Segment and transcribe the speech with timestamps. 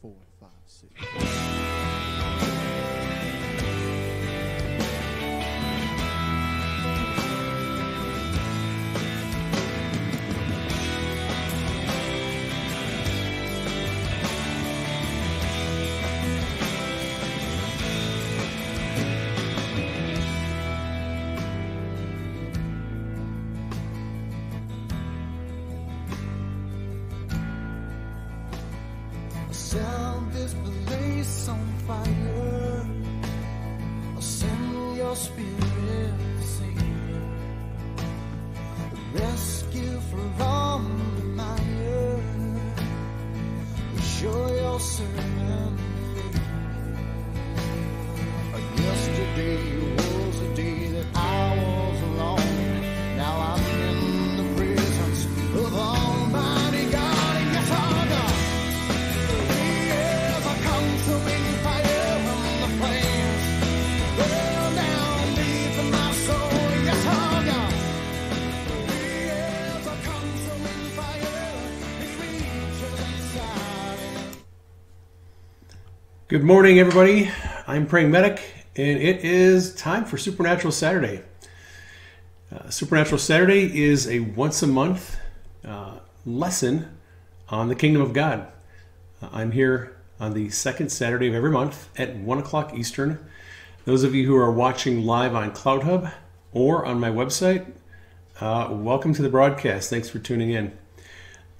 [0.00, 1.35] four, five, six.
[76.36, 77.30] Good morning, everybody.
[77.66, 78.42] I'm Praying Medic,
[78.76, 81.22] and it is time for Supernatural Saturday.
[82.54, 85.16] Uh, Supernatural Saturday is a once a month
[85.64, 86.98] uh, lesson
[87.48, 88.48] on the Kingdom of God.
[89.22, 93.18] Uh, I'm here on the second Saturday of every month at 1 o'clock Eastern.
[93.86, 96.12] Those of you who are watching live on CloutHub
[96.52, 97.72] or on my website,
[98.42, 99.88] uh, welcome to the broadcast.
[99.88, 100.76] Thanks for tuning in.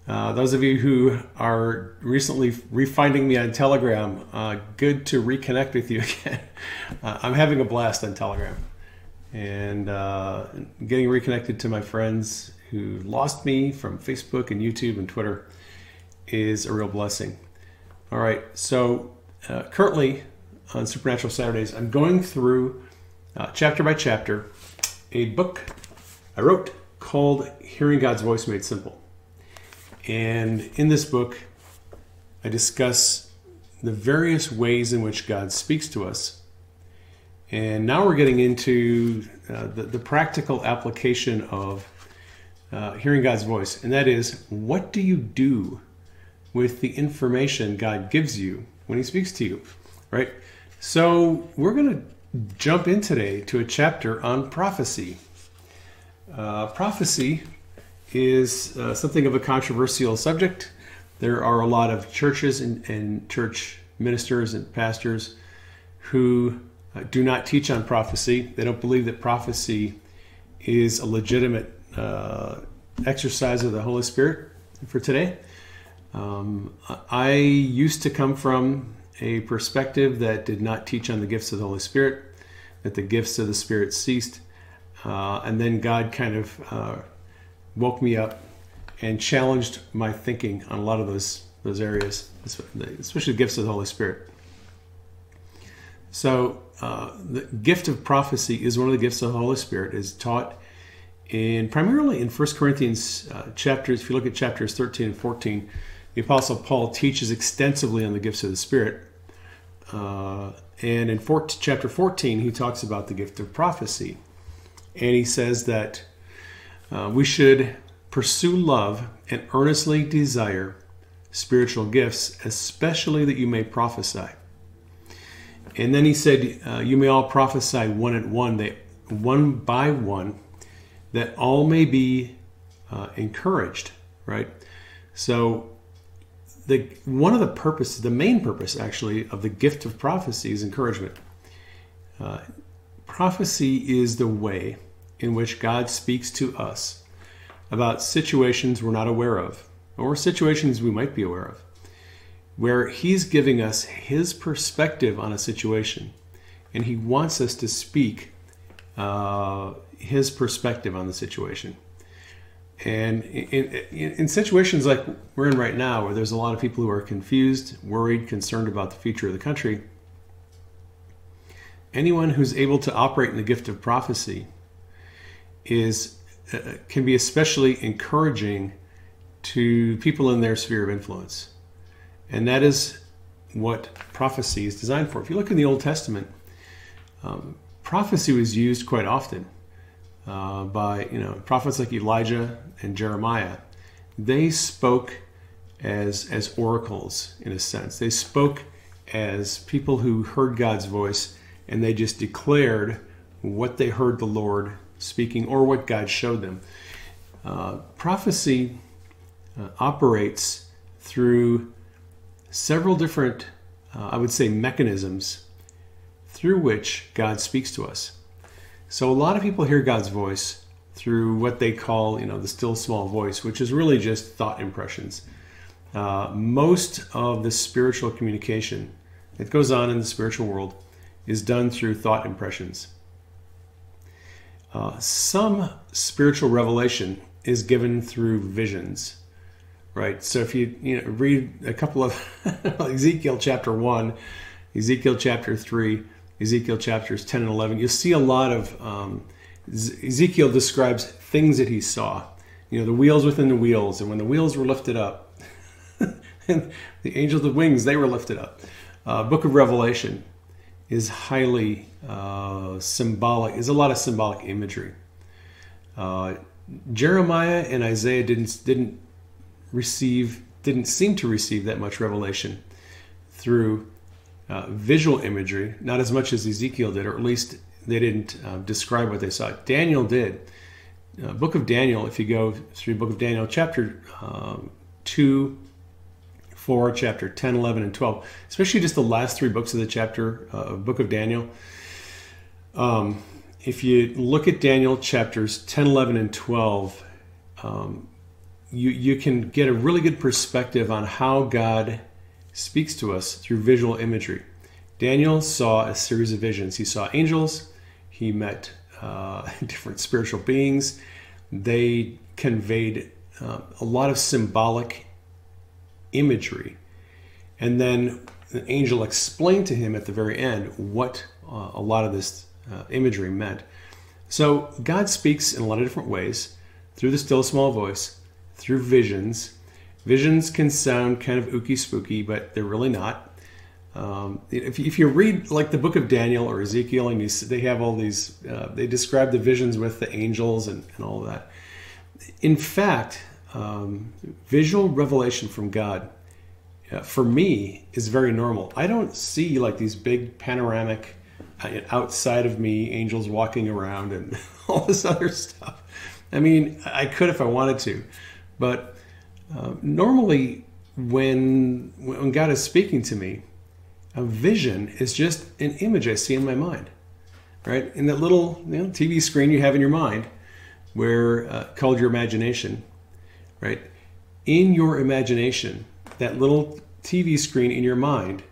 [0.08, 5.74] Uh, those of you who are recently refinding me on Telegram, uh, good to reconnect
[5.74, 6.40] with you again.
[7.02, 8.56] Uh, I'm having a blast on Telegram
[9.32, 10.46] and uh,
[10.86, 15.48] getting reconnected to my friends who lost me from Facebook and YouTube and Twitter
[16.28, 17.36] is a real blessing.
[18.12, 19.10] All right, so
[19.48, 20.22] uh, currently
[20.72, 22.84] on Supernatural Saturdays, I'm going through
[23.54, 24.46] chapter by chapter
[25.12, 25.62] a book
[26.36, 26.70] I wrote
[27.00, 29.00] called Hearing God's Voice Made Simple.
[30.06, 31.38] And in this book,
[32.44, 33.30] I discuss
[33.82, 36.42] the various ways in which God speaks to us.
[37.50, 41.86] And now we're getting into uh, the, the practical application of
[42.72, 43.84] uh, hearing God's voice.
[43.84, 45.80] And that is, what do you do
[46.52, 49.62] with the information God gives you when He speaks to you?
[50.10, 50.30] Right?
[50.80, 55.16] So we're going to jump in today to a chapter on prophecy.
[56.32, 57.42] Uh, prophecy
[58.16, 60.72] is uh, something of a controversial subject.
[61.18, 65.36] There are a lot of churches and, and church ministers and pastors
[65.98, 66.60] who
[66.94, 68.52] uh, do not teach on prophecy.
[68.54, 69.94] They don't believe that prophecy
[70.60, 72.60] is a legitimate uh,
[73.06, 74.50] exercise of the Holy Spirit
[74.86, 75.38] for today.
[76.14, 76.74] Um,
[77.10, 81.58] I used to come from a perspective that did not teach on the gifts of
[81.58, 82.24] the Holy Spirit,
[82.82, 84.40] that the gifts of the Spirit ceased.
[85.04, 86.96] Uh, and then God kind of uh,
[87.76, 88.40] woke me up
[89.02, 93.64] and challenged my thinking on a lot of those those areas, especially the gifts of
[93.64, 94.30] the Holy Spirit.
[96.12, 99.92] So, uh, the gift of prophecy is one of the gifts of the Holy Spirit.
[99.92, 100.56] is taught
[101.28, 104.00] in primarily in 1 Corinthians uh, chapters.
[104.00, 105.68] If you look at chapters 13 and 14,
[106.14, 109.02] the Apostle Paul teaches extensively on the gifts of the Spirit.
[109.92, 114.16] Uh, and in 14, chapter 14, he talks about the gift of prophecy.
[114.94, 116.04] And he says that
[116.90, 117.76] uh, we should
[118.10, 120.76] pursue love and earnestly desire
[121.30, 124.28] spiritual gifts, especially that you may prophesy.
[125.76, 128.76] And then he said, uh, You may all prophesy one at one, that
[129.10, 130.38] one by one,
[131.12, 132.36] that all may be
[132.90, 133.90] uh, encouraged,
[134.24, 134.48] right?
[135.14, 135.70] So,
[136.66, 140.62] the one of the purposes, the main purpose actually, of the gift of prophecy is
[140.62, 141.14] encouragement.
[142.18, 142.38] Uh,
[143.06, 144.78] prophecy is the way
[145.18, 147.02] in which God speaks to us
[147.70, 151.62] about situations we're not aware of, or situations we might be aware of,
[152.56, 156.12] where He's giving us His perspective on a situation,
[156.72, 158.32] and He wants us to speak
[158.96, 161.76] uh, His perspective on the situation.
[162.84, 165.02] And in, in, in situations like
[165.34, 168.68] we're in right now, where there's a lot of people who are confused, worried, concerned
[168.68, 169.82] about the future of the country,
[171.94, 174.46] anyone who's able to operate in the gift of prophecy
[175.70, 176.16] is
[176.52, 176.58] uh,
[176.88, 178.72] can be especially encouraging
[179.42, 181.50] to people in their sphere of influence.
[182.30, 182.98] And that is
[183.52, 185.22] what prophecy is designed for.
[185.22, 186.28] If you look in the Old Testament,
[187.22, 189.46] um, prophecy was used quite often
[190.26, 193.58] uh, by you know prophets like Elijah and Jeremiah.
[194.18, 195.18] They spoke
[195.82, 197.98] as as oracles in a sense.
[197.98, 198.64] They spoke
[199.12, 201.38] as people who heard God's voice
[201.68, 203.00] and they just declared
[203.42, 206.60] what they heard the Lord speaking or what God showed them.
[207.44, 208.78] Uh, prophecy
[209.58, 210.66] uh, operates
[211.00, 211.72] through
[212.50, 213.46] several different,
[213.94, 215.44] uh, I would say, mechanisms
[216.28, 218.12] through which God speaks to us.
[218.88, 220.64] So a lot of people hear God's voice
[220.94, 224.60] through what they call, you know, the still small voice, which is really just thought
[224.60, 225.22] impressions.
[225.94, 228.92] Uh, most of the spiritual communication
[229.36, 230.74] that goes on in the spiritual world
[231.26, 232.88] is done through thought impressions.
[234.76, 239.16] Uh, some spiritual revelation is given through visions,
[239.94, 240.22] right?
[240.22, 242.12] So if you you know read a couple of
[242.78, 244.12] Ezekiel chapter one,
[244.74, 246.02] Ezekiel chapter three,
[246.42, 249.24] Ezekiel chapters ten and eleven, you'll see a lot of um,
[249.66, 252.24] Ezekiel describes things that he saw.
[252.68, 255.32] You know, the wheels within the wheels, and when the wheels were lifted up,
[256.48, 256.70] and
[257.02, 258.60] the angels with wings they were lifted up.
[259.06, 260.22] Uh, Book of Revelation
[260.90, 263.54] is highly uh, symbolic.
[263.54, 264.92] There's a lot of symbolic imagery.
[265.96, 266.34] Uh,
[266.92, 269.00] Jeremiah and Isaiah didn't didn't
[269.72, 272.62] receive didn't seem to receive that much revelation
[273.30, 273.86] through
[274.48, 277.56] uh, visual imagery, not as much as Ezekiel did, or at least
[277.86, 279.50] they didn't uh, describe what they saw.
[279.64, 280.40] Daniel did.
[281.22, 284.70] Uh, book of Daniel, if you go through Book of Daniel, chapter um,
[285.04, 285.56] 2,
[286.54, 290.46] 4, chapter 10, 11, and 12, especially just the last three books of the chapter,
[290.52, 291.48] uh, Book of Daniel.
[292.76, 293.22] Um,
[293.64, 297.04] if you look at Daniel chapters 10, 11, and 12,
[297.62, 298.08] um,
[298.70, 302.00] you, you can get a really good perspective on how God
[302.52, 304.42] speaks to us through visual imagery.
[304.98, 306.76] Daniel saw a series of visions.
[306.76, 307.72] He saw angels,
[308.10, 308.70] he met
[309.00, 311.00] uh, different spiritual beings.
[311.50, 315.06] They conveyed uh, a lot of symbolic
[316.12, 316.76] imagery.
[317.58, 318.20] And then
[318.50, 322.45] the angel explained to him at the very end what uh, a lot of this
[322.72, 323.62] uh, imagery meant.
[324.28, 326.56] So God speaks in a lot of different ways
[326.96, 328.20] through the still small voice,
[328.54, 329.54] through visions.
[330.04, 333.26] Visions can sound kind of ooky spooky, but they're really not.
[333.94, 337.60] Um, if, if, you read like the book of Daniel or Ezekiel, and you, they
[337.60, 341.50] have all these, uh, they describe the visions with the angels and, and all that.
[342.42, 343.22] In fact,
[343.54, 344.12] um,
[344.48, 346.10] visual revelation from God,
[346.92, 348.70] uh, for me, is very normal.
[348.76, 351.15] I don't see like these big panoramic
[351.90, 354.38] outside of me angels walking around and
[354.68, 355.82] all this other stuff.
[356.32, 358.04] I mean, I could if I wanted to,
[358.58, 358.96] but
[359.56, 360.64] uh, normally
[360.96, 363.42] when when God is speaking to me,
[364.14, 366.90] a vision is just an image I see in my mind,
[367.64, 367.94] right?
[367.94, 370.26] In that little you know, TV screen you have in your mind,
[370.94, 372.82] where uh, called your imagination,
[373.60, 373.80] right?
[374.46, 375.84] In your imagination,
[376.18, 378.42] that little TV screen in your mind,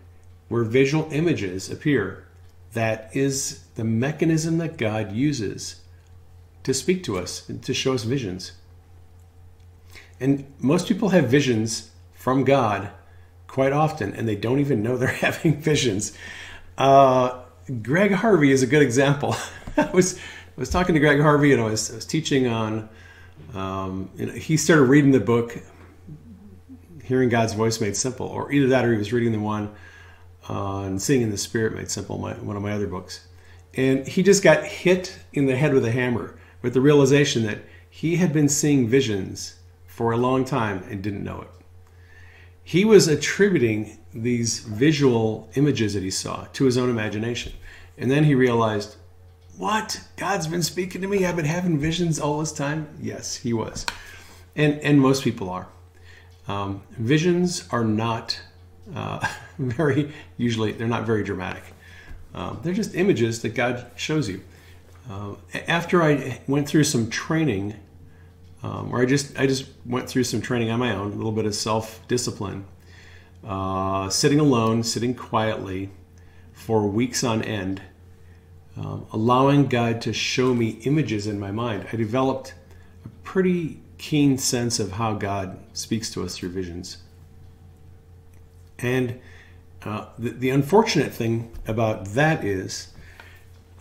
[0.47, 2.24] where visual images appear,
[2.75, 5.81] that is the mechanism that God uses
[6.63, 8.51] to speak to us and to show us visions.
[10.19, 12.89] And most people have visions from God
[13.47, 16.17] quite often, and they don't even know they're having visions.
[16.77, 17.41] Uh,
[17.81, 19.35] Greg Harvey is a good example.
[19.77, 22.87] I was I was talking to Greg Harvey, and I was, I was teaching on.
[23.53, 25.57] Um, you know, he started reading the book,
[27.03, 29.73] "Hearing God's Voice Made Simple," or either that, or he was reading the one
[30.47, 33.27] on "Seeing in the Spirit Made Simple," my, one of my other books,
[33.73, 37.59] and he just got hit in the head with a hammer with the realization that
[37.89, 41.49] he had been seeing visions for a long time and didn't know it
[42.65, 47.53] he was attributing these visual images that he saw to his own imagination.
[47.95, 48.95] And then he realized,
[49.55, 50.01] what?
[50.17, 51.25] God's been speaking to me?
[51.25, 52.87] I've been having visions all this time?
[52.99, 53.85] Yes, he was.
[54.55, 55.67] And, and most people are.
[56.47, 58.41] Um, visions are not
[58.95, 59.25] uh,
[59.75, 61.63] very, usually, they're not very dramatic.
[62.33, 64.41] Um, they're just images that God shows you.
[65.09, 65.35] Uh,
[65.67, 67.75] after I went through some training
[68.65, 71.31] um, where I just I just went through some training on my own, a little
[71.31, 72.65] bit of self discipline,
[73.45, 75.91] uh, sitting alone, sitting quietly
[76.51, 77.83] for weeks on end,
[78.75, 81.87] um, allowing God to show me images in my mind.
[81.93, 82.55] I developed
[83.05, 86.97] a pretty keen sense of how God speaks to us through visions.
[88.79, 89.19] And
[89.85, 92.91] uh, the, the, unfortunate thing about that is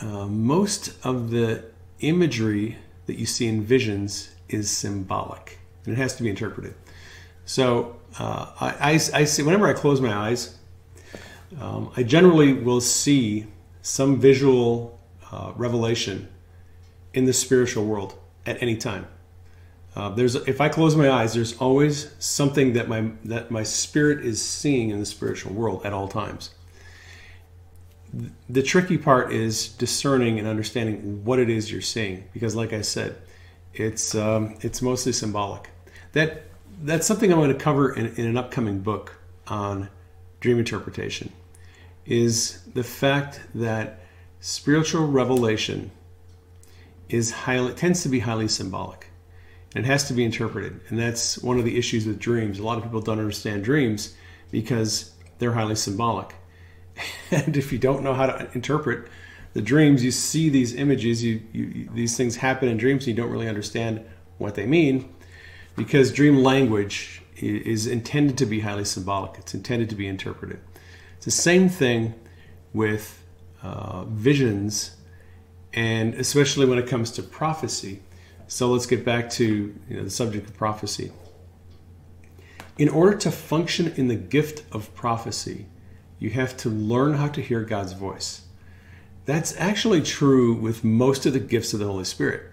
[0.01, 1.65] uh, most of the
[2.01, 6.75] imagery that you see in visions is symbolic and it has to be interpreted.
[7.47, 10.59] So uh, I, I, I, see whenever I close my eyes,
[11.61, 13.47] um, I generally will see
[13.83, 14.99] some visual
[15.31, 16.29] uh, revelation
[17.13, 19.07] in the spiritual world at any time.
[19.97, 24.25] Uh, there's if I close my eyes, there's always something that my that my spirit
[24.25, 26.51] is seeing in the spiritual world at all times.
[28.49, 32.81] The tricky part is discerning and understanding what it is you're seeing, because, like I
[32.81, 33.17] said,
[33.73, 35.71] it's um, it's mostly symbolic.
[36.13, 36.45] That
[36.83, 39.89] that's something I'm going to cover in, in an upcoming book on
[40.41, 41.33] dream interpretation.
[42.05, 44.01] Is the fact that
[44.41, 45.93] spiritual revelation
[47.09, 49.04] is highly tends to be highly symbolic
[49.75, 50.81] and it has to be interpreted.
[50.89, 52.59] And that's one of the issues with dreams.
[52.59, 54.15] A lot of people don't understand dreams
[54.51, 56.35] because they're highly symbolic.
[57.31, 59.09] And if you don't know how to interpret
[59.55, 63.23] the dreams you see these images you, you these things happen in dreams and you
[63.23, 64.05] don't really understand
[64.39, 65.09] what they mean
[65.77, 69.39] because dream language is intended to be highly symbolic.
[69.39, 70.61] It's intended to be interpreted.
[71.17, 72.15] It's the same thing
[72.73, 73.23] with
[73.63, 74.97] uh, visions
[75.73, 78.03] and especially when it comes to prophecy.
[78.55, 81.11] So let's get back to you know, the subject of prophecy.
[82.79, 85.67] In order to function in the gift of prophecy,
[86.21, 88.43] you have to learn how to hear God's voice.
[89.25, 92.53] That's actually true with most of the gifts of the Holy Spirit.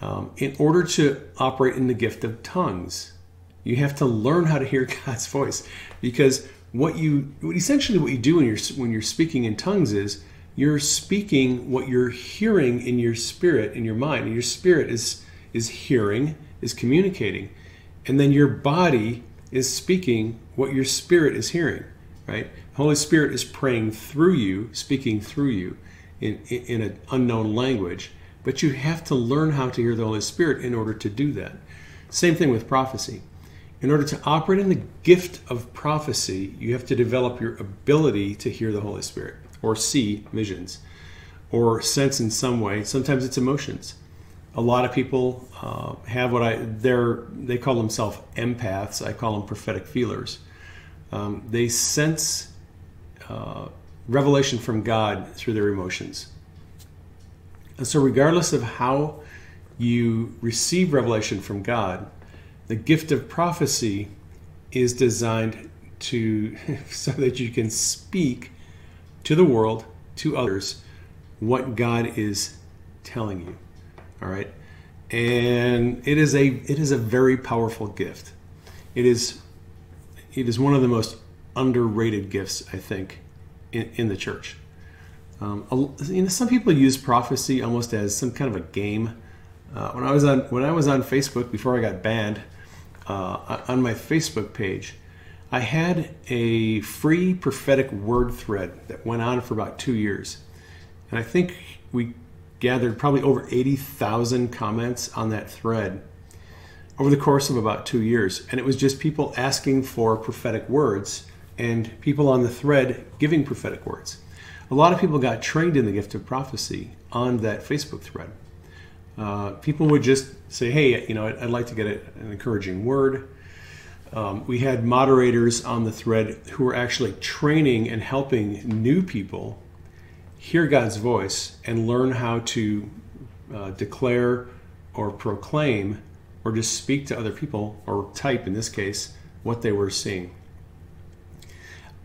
[0.00, 3.12] Um, in order to operate in the gift of tongues,
[3.64, 5.68] you have to learn how to hear God's voice
[6.00, 10.24] because what you essentially what you do when you're when you're speaking in tongues is
[10.60, 14.24] you're speaking what you're hearing in your spirit in your mind.
[14.24, 15.24] And your spirit is
[15.54, 17.48] is hearing is communicating.
[18.04, 21.84] And then your body is speaking what your spirit is hearing
[22.26, 22.50] right?
[22.74, 25.78] Holy spirit is praying through you speaking through you
[26.20, 28.10] in, in, in an unknown language.
[28.44, 31.32] But you have to learn how to hear the holy spirit in order to do
[31.32, 31.56] that.
[32.10, 33.22] Same thing with prophecy.
[33.80, 38.34] In order to operate in the gift of prophecy you have to develop your ability
[38.34, 40.78] to hear the holy spirit or see visions
[41.52, 42.84] or sense in some way.
[42.84, 43.94] Sometimes it's emotions.
[44.54, 49.04] A lot of people uh, have what I they're they call themselves empaths.
[49.04, 50.38] I call them prophetic feelers.
[51.12, 52.52] Um, they sense
[53.28, 53.68] uh,
[54.08, 56.30] revelation from God through their emotions.
[57.78, 59.20] And so, regardless of how
[59.78, 62.10] you receive revelation from God,
[62.66, 64.08] the gift of prophecy
[64.72, 66.56] is designed to
[66.90, 68.50] so that you can speak
[69.24, 69.84] to the world,
[70.16, 70.82] to others,
[71.40, 72.56] what God is
[73.04, 73.56] telling you.
[74.22, 74.48] All right?
[75.10, 78.32] And it is a it is a very powerful gift.
[78.94, 79.40] It is
[80.34, 81.16] it is one of the most
[81.56, 83.20] underrated gifts, I think,
[83.72, 84.56] in, in the church.
[85.40, 85.66] Um,
[86.04, 89.20] you know, some people use prophecy almost as some kind of a game.
[89.74, 92.40] Uh, when I was on when I was on Facebook before I got banned,
[93.06, 94.94] uh, on my Facebook page,
[95.52, 100.38] I had a free prophetic word thread that went on for about two years.
[101.10, 101.56] And I think
[101.90, 102.14] we
[102.60, 106.02] gathered probably over 80,000 comments on that thread
[107.00, 108.46] over the course of about two years.
[108.50, 111.26] And it was just people asking for prophetic words
[111.58, 114.18] and people on the thread giving prophetic words.
[114.70, 118.30] A lot of people got trained in the gift of prophecy on that Facebook thread.
[119.18, 122.84] Uh, people would just say, hey, you know, I'd, I'd like to get an encouraging
[122.84, 123.28] word
[124.12, 129.62] um, we had moderators on the thread who were actually training and helping new people
[130.38, 132.90] hear God's voice and learn how to
[133.54, 134.48] uh, declare
[134.94, 136.02] or proclaim
[136.44, 139.12] or just speak to other people or type in this case
[139.42, 140.34] what they were seeing.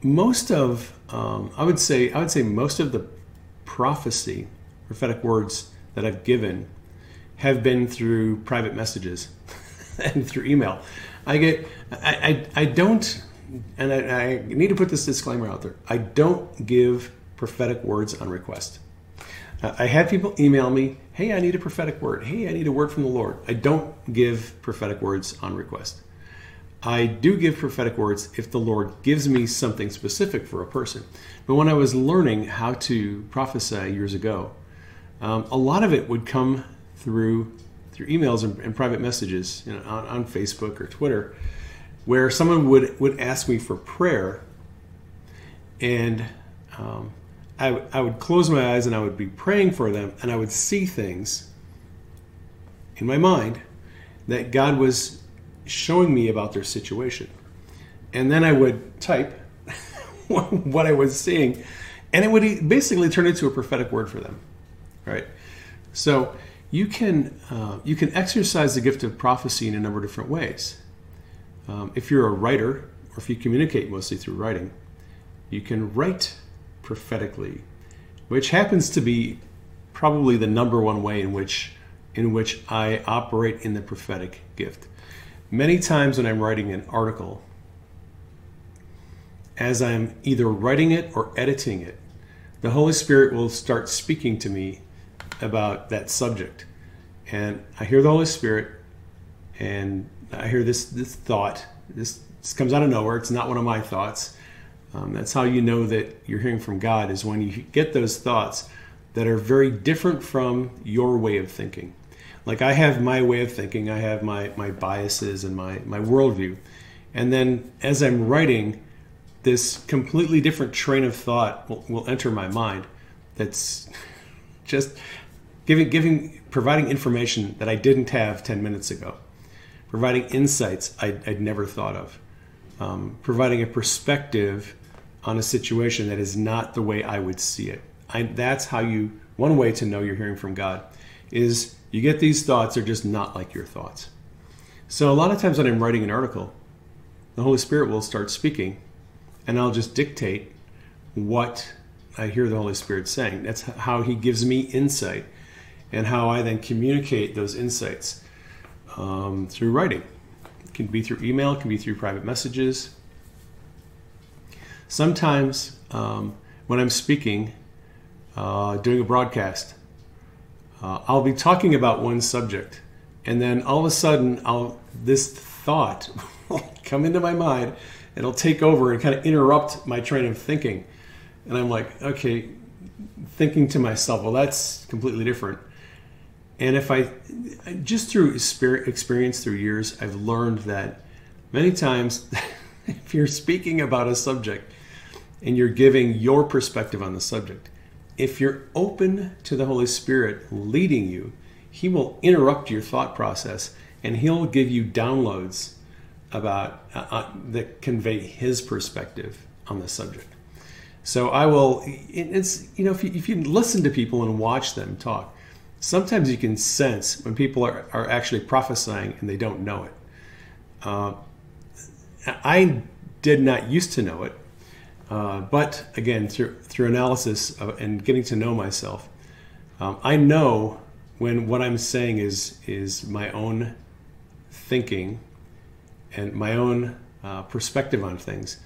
[0.03, 3.07] Most of, um, I would say, I would say most of the
[3.63, 4.47] prophecy,
[4.87, 6.67] prophetic words that I've given
[7.37, 9.29] have been through private messages
[10.13, 10.81] and through email.
[11.25, 13.23] I get, I, I, I don't,
[13.77, 15.75] and I, I need to put this disclaimer out there.
[15.87, 18.79] I don't give prophetic words on request.
[19.61, 22.25] Uh, I had people email me, hey, I need a prophetic word.
[22.25, 23.37] Hey, I need a word from the Lord.
[23.47, 26.01] I don't give prophetic words on request.
[26.83, 31.03] I do give prophetic words if the Lord gives me something specific for a person.
[31.47, 34.51] But when I was learning how to prophesy years ago,
[35.19, 36.63] um, a lot of it would come
[36.95, 37.51] through
[37.95, 41.33] through emails and, and private messages you know, on, on, Facebook or Twitter,
[42.03, 44.41] where someone would, would ask me for prayer,
[45.79, 46.25] and
[46.77, 47.11] um,
[47.57, 50.35] I, I would close my eyes and I would be praying for them, and I
[50.35, 51.49] would see things
[52.97, 53.61] in my mind
[54.27, 55.21] that God was
[55.63, 57.29] showing me about their situation.
[58.11, 59.39] And then I would type
[60.27, 61.63] what I was seeing,
[62.11, 64.41] and it would basically turn into a prophetic word for them,
[65.05, 65.25] right?
[65.93, 66.35] So
[66.75, 70.29] you can uh, you can exercise the gift of prophecy in a number of different
[70.29, 70.77] ways.
[71.69, 74.73] Um, if you're a writer, or if you communicate mostly through writing,
[75.49, 76.35] you can write
[76.81, 77.61] prophetically,
[78.27, 79.39] which happens to be
[79.93, 81.71] probably the number one way in which
[82.13, 84.87] in which I operate in the prophetic gift.
[85.49, 87.41] Many times when I'm writing an article,
[89.57, 91.97] as I'm either writing it or editing it,
[92.59, 94.81] the Holy Spirit will start speaking to me
[95.41, 96.65] about that subject.
[97.31, 98.67] And I hear the Holy Spirit
[99.59, 101.65] and I hear this this thought.
[101.89, 103.17] This, this comes out of nowhere.
[103.17, 104.35] It's not one of my thoughts.
[104.93, 108.17] Um, that's how you know that you're hearing from God is when you get those
[108.17, 108.69] thoughts
[109.13, 111.93] that are very different from your way of thinking.
[112.45, 115.99] Like I have my way of thinking, I have my my biases and my my
[115.99, 116.57] worldview,
[117.13, 118.83] and then as I'm writing,
[119.43, 122.85] this completely different train of thought will, will enter my mind.
[123.35, 123.89] That's
[124.65, 124.97] just
[125.65, 129.15] giving giving providing information that I didn't have ten minutes ago
[129.95, 132.19] providing insights I'd, I'd never thought of,
[132.81, 134.75] um, providing a perspective
[135.23, 137.81] on a situation that is not the way I would see it.
[138.09, 140.83] I, that's how you, one way to know you're hearing from God
[141.31, 144.09] is you get these thoughts, they're just not like your thoughts.
[144.89, 146.53] So a lot of times when I'm writing an article,
[147.37, 148.81] the Holy Spirit will start speaking
[149.47, 150.51] and I'll just dictate
[151.13, 151.73] what
[152.17, 153.43] I hear the Holy Spirit saying.
[153.43, 155.23] That's how He gives me insight
[155.91, 158.23] and how I then communicate those insights
[158.97, 160.03] um, through writing.
[160.65, 162.95] It can be through email, it can be through private messages.
[164.87, 166.35] Sometimes um,
[166.67, 167.53] when I'm speaking,
[168.35, 169.75] uh, doing a broadcast,
[170.81, 172.81] uh, I'll be talking about one subject,
[173.25, 176.09] and then all of a sudden, I'll this thought
[176.49, 177.73] will come into my mind.
[178.15, 180.85] It'll take over and kind of interrupt my train of thinking,
[181.45, 182.49] and I'm like, okay,
[183.31, 185.59] thinking to myself, well, that's completely different.
[186.59, 187.09] And if I,
[187.83, 191.01] just through experience through years, I've learned that
[191.51, 192.29] many times,
[192.87, 194.71] if you're speaking about a subject
[195.41, 197.69] and you're giving your perspective on the subject,
[198.17, 201.33] if you're open to the Holy Spirit leading you,
[201.69, 205.73] He will interrupt your thought process and He'll give you downloads
[206.31, 210.27] about uh, uh, that convey His perspective on the subject.
[211.03, 211.83] So I will.
[211.85, 215.34] It's you know if you, if you listen to people and watch them talk,
[215.79, 219.93] sometimes you can sense when people are, are actually prophesying and they don't know it.
[220.83, 221.13] Uh,
[222.27, 222.81] I
[223.21, 224.33] did not used to know it,
[225.09, 229.09] uh, but again, through, through analysis of, and getting to know myself,
[229.79, 230.79] um, I know
[231.17, 233.75] when what I'm saying is is my own
[234.51, 235.19] thinking
[236.15, 238.57] and my own uh, perspective on things,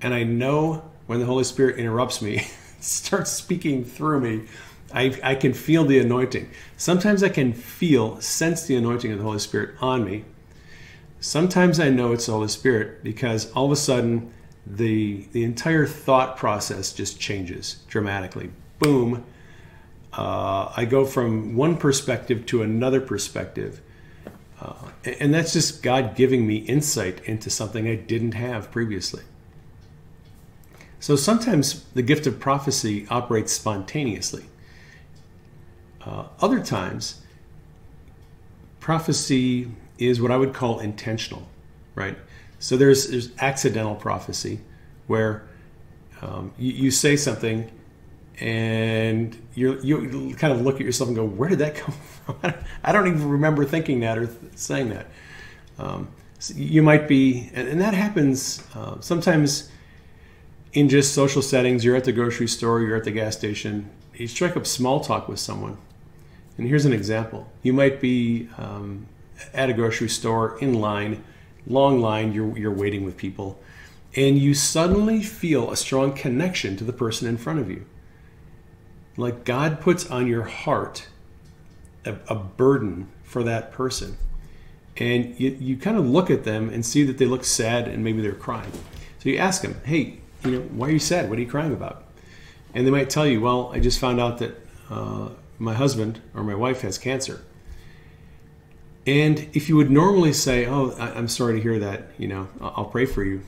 [0.00, 2.46] and I know when the Holy Spirit interrupts me,
[2.80, 4.46] starts speaking through me
[4.92, 6.50] I, I can feel the anointing.
[6.76, 10.24] Sometimes I can feel, sense the anointing of the Holy Spirit on me.
[11.20, 14.32] Sometimes I know it's the Holy Spirit because all of a sudden
[14.66, 18.50] the the entire thought process just changes dramatically.
[18.78, 19.24] Boom.
[20.12, 23.80] Uh, I go from one perspective to another perspective.
[24.60, 29.22] Uh, and that's just God giving me insight into something I didn't have previously.
[31.00, 34.46] So sometimes the gift of prophecy operates spontaneously.
[36.04, 37.20] Uh, other times,
[38.80, 41.46] prophecy is what I would call intentional,
[41.94, 42.16] right?
[42.58, 44.60] So there's, there's accidental prophecy
[45.06, 45.46] where
[46.22, 47.70] um, you, you, say something
[48.40, 52.54] and you you kind of look at yourself and go, where did that come from?
[52.82, 55.06] I don't even remember thinking that or th- saying that.
[55.78, 56.08] Um,
[56.38, 59.70] so you might be, and, and that happens uh, sometimes
[60.72, 61.84] in just social settings.
[61.84, 65.28] You're at the grocery store, you're at the gas station, you strike up small talk
[65.28, 65.78] with someone
[66.58, 67.46] and here's an example.
[67.62, 69.06] You might be um,
[69.54, 71.24] at a grocery store in line,
[71.66, 73.58] long line, you're, you're waiting with people,
[74.16, 77.86] and you suddenly feel a strong connection to the person in front of you.
[79.16, 81.08] Like God puts on your heart
[82.04, 84.16] a, a burden for that person.
[84.96, 88.02] And you, you kind of look at them and see that they look sad and
[88.02, 88.72] maybe they're crying.
[89.20, 91.28] So you ask them, hey, you know, why are you sad?
[91.28, 92.04] What are you crying about?
[92.74, 96.42] And they might tell you, well, I just found out that uh, my husband or
[96.42, 97.42] my wife has cancer.
[99.06, 102.84] And if you would normally say, Oh, I'm sorry to hear that, you know, I'll
[102.84, 103.42] pray for you,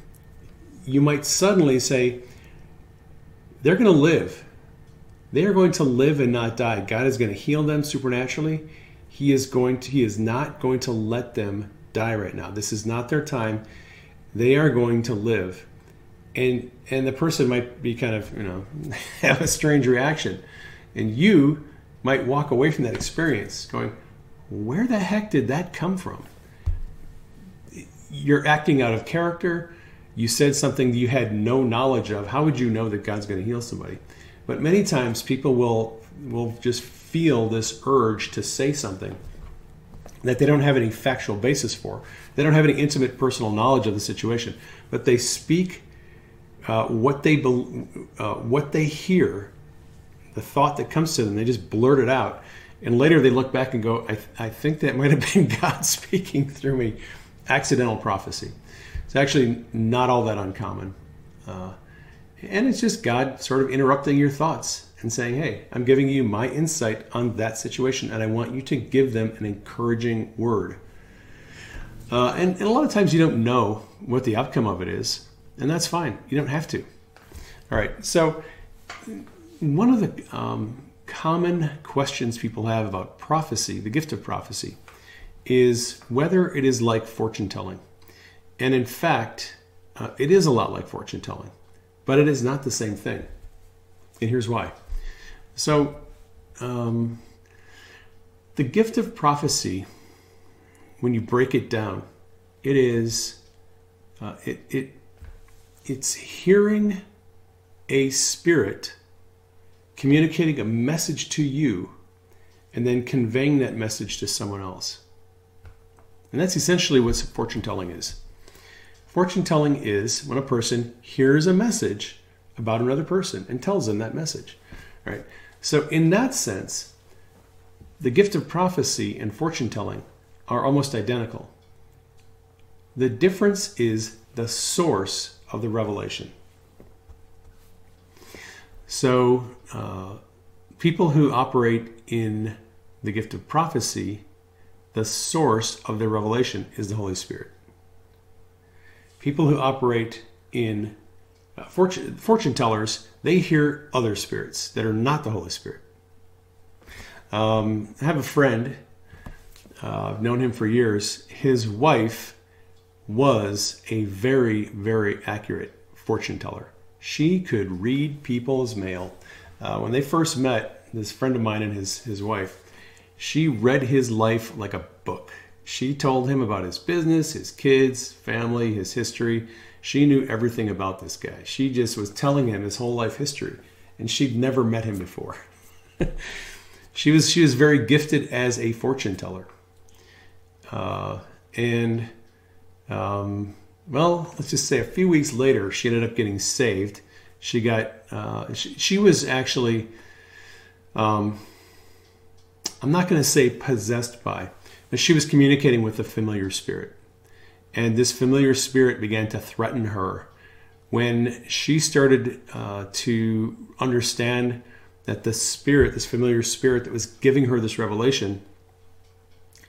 [0.86, 2.20] you might suddenly say,
[3.62, 4.44] They're going to live.
[5.32, 6.80] They are going to live and not die.
[6.80, 8.68] God is going to heal them supernaturally.
[9.08, 12.50] He is going to, He is not going to let them die right now.
[12.50, 13.64] This is not their time.
[14.34, 15.66] They are going to live.
[16.34, 18.66] And and the person might be kind of, you know,
[19.20, 20.42] have a strange reaction.
[20.94, 21.68] And you
[22.02, 23.94] might walk away from that experience going,
[24.50, 26.24] where the heck did that come from?
[28.10, 29.72] You're acting out of character.
[30.16, 32.28] You said something you had no knowledge of.
[32.28, 33.98] How would you know that God's going to heal somebody?
[34.46, 39.16] But many times people will will just feel this urge to say something
[40.22, 42.02] that they don't have any factual basis for.
[42.34, 44.54] They don't have any intimate personal knowledge of the situation,
[44.90, 45.82] but they speak
[46.68, 47.86] uh, what they bel
[48.18, 49.50] uh, what they hear,
[50.34, 51.36] the thought that comes to them.
[51.36, 52.42] They just blurt it out,
[52.82, 55.48] and later they look back and go, "I, th- I think that might have been
[55.60, 56.96] God speaking through me."
[57.48, 58.52] Accidental prophecy.
[59.06, 60.94] It's actually not all that uncommon,
[61.46, 61.72] uh,
[62.42, 66.22] and it's just God sort of interrupting your thoughts and saying, Hey, I'm giving you
[66.24, 70.76] my insight on that situation, and I want you to give them an encouraging word.
[72.10, 74.88] Uh, and, and, a lot of times you don't know what the outcome of it
[74.88, 76.18] is, and that's fine.
[76.28, 76.84] You don't have to.
[77.70, 78.42] All right, so
[79.60, 84.76] one of the um, common questions people have about prophecy, the gift of prophecy,
[85.44, 87.78] is whether it is like fortune telling.
[88.58, 89.56] And in fact,
[89.96, 91.50] uh, it is a lot like fortune telling,
[92.04, 93.26] but it is not the same thing.
[94.20, 94.72] And here's why.
[95.54, 95.96] So,
[96.60, 97.20] um,
[98.56, 99.86] the gift of prophecy,
[101.00, 102.02] when you break it down,
[102.62, 103.40] it is
[104.20, 104.90] uh, it, it
[105.86, 107.00] it's hearing
[107.88, 108.94] a spirit
[110.00, 111.90] communicating a message to you
[112.72, 115.02] and then conveying that message to someone else.
[116.32, 118.18] And that's essentially what fortune telling is.
[119.04, 122.18] Fortune telling is when a person hears a message
[122.56, 124.56] about another person and tells them that message.
[125.04, 125.22] Right?
[125.60, 126.94] So, in that sense,
[128.00, 130.02] the gift of prophecy and fortune telling
[130.48, 131.50] are almost identical.
[132.96, 136.32] The difference is the source of the revelation.
[138.90, 140.14] So, uh,
[140.80, 142.56] people who operate in
[143.04, 144.24] the gift of prophecy,
[144.94, 147.52] the source of their revelation is the Holy Spirit.
[149.20, 150.96] People who operate in
[151.56, 155.82] uh, fortune, fortune tellers, they hear other spirits that are not the Holy Spirit.
[157.30, 158.76] Um, I have a friend,
[159.84, 161.28] uh, I've known him for years.
[161.28, 162.36] His wife
[163.06, 166.69] was a very, very accurate fortune teller.
[167.00, 169.14] She could read people's mail.
[169.60, 172.58] Uh, when they first met, this friend of mine and his, his wife,
[173.16, 175.32] she read his life like a book.
[175.64, 179.48] She told him about his business, his kids, family, his history.
[179.80, 181.42] She knew everything about this guy.
[181.44, 183.56] She just was telling him his whole life history,
[183.98, 185.36] and she'd never met him before.
[186.92, 189.46] she was she was very gifted as a fortune teller,
[190.72, 191.20] uh,
[191.54, 192.08] and
[192.88, 193.54] um,
[193.90, 197.00] well, let's just say a few weeks later, she ended up getting saved.
[197.40, 199.88] She got uh, she, she, was actually
[200.94, 201.38] um,
[202.82, 204.50] I'm not going to say possessed by,
[204.90, 206.94] but she was communicating with a familiar spirit.
[207.74, 210.28] And this familiar spirit began to threaten her
[210.90, 214.62] when she started uh, to understand
[215.04, 218.42] that the spirit, this familiar spirit that was giving her this revelation,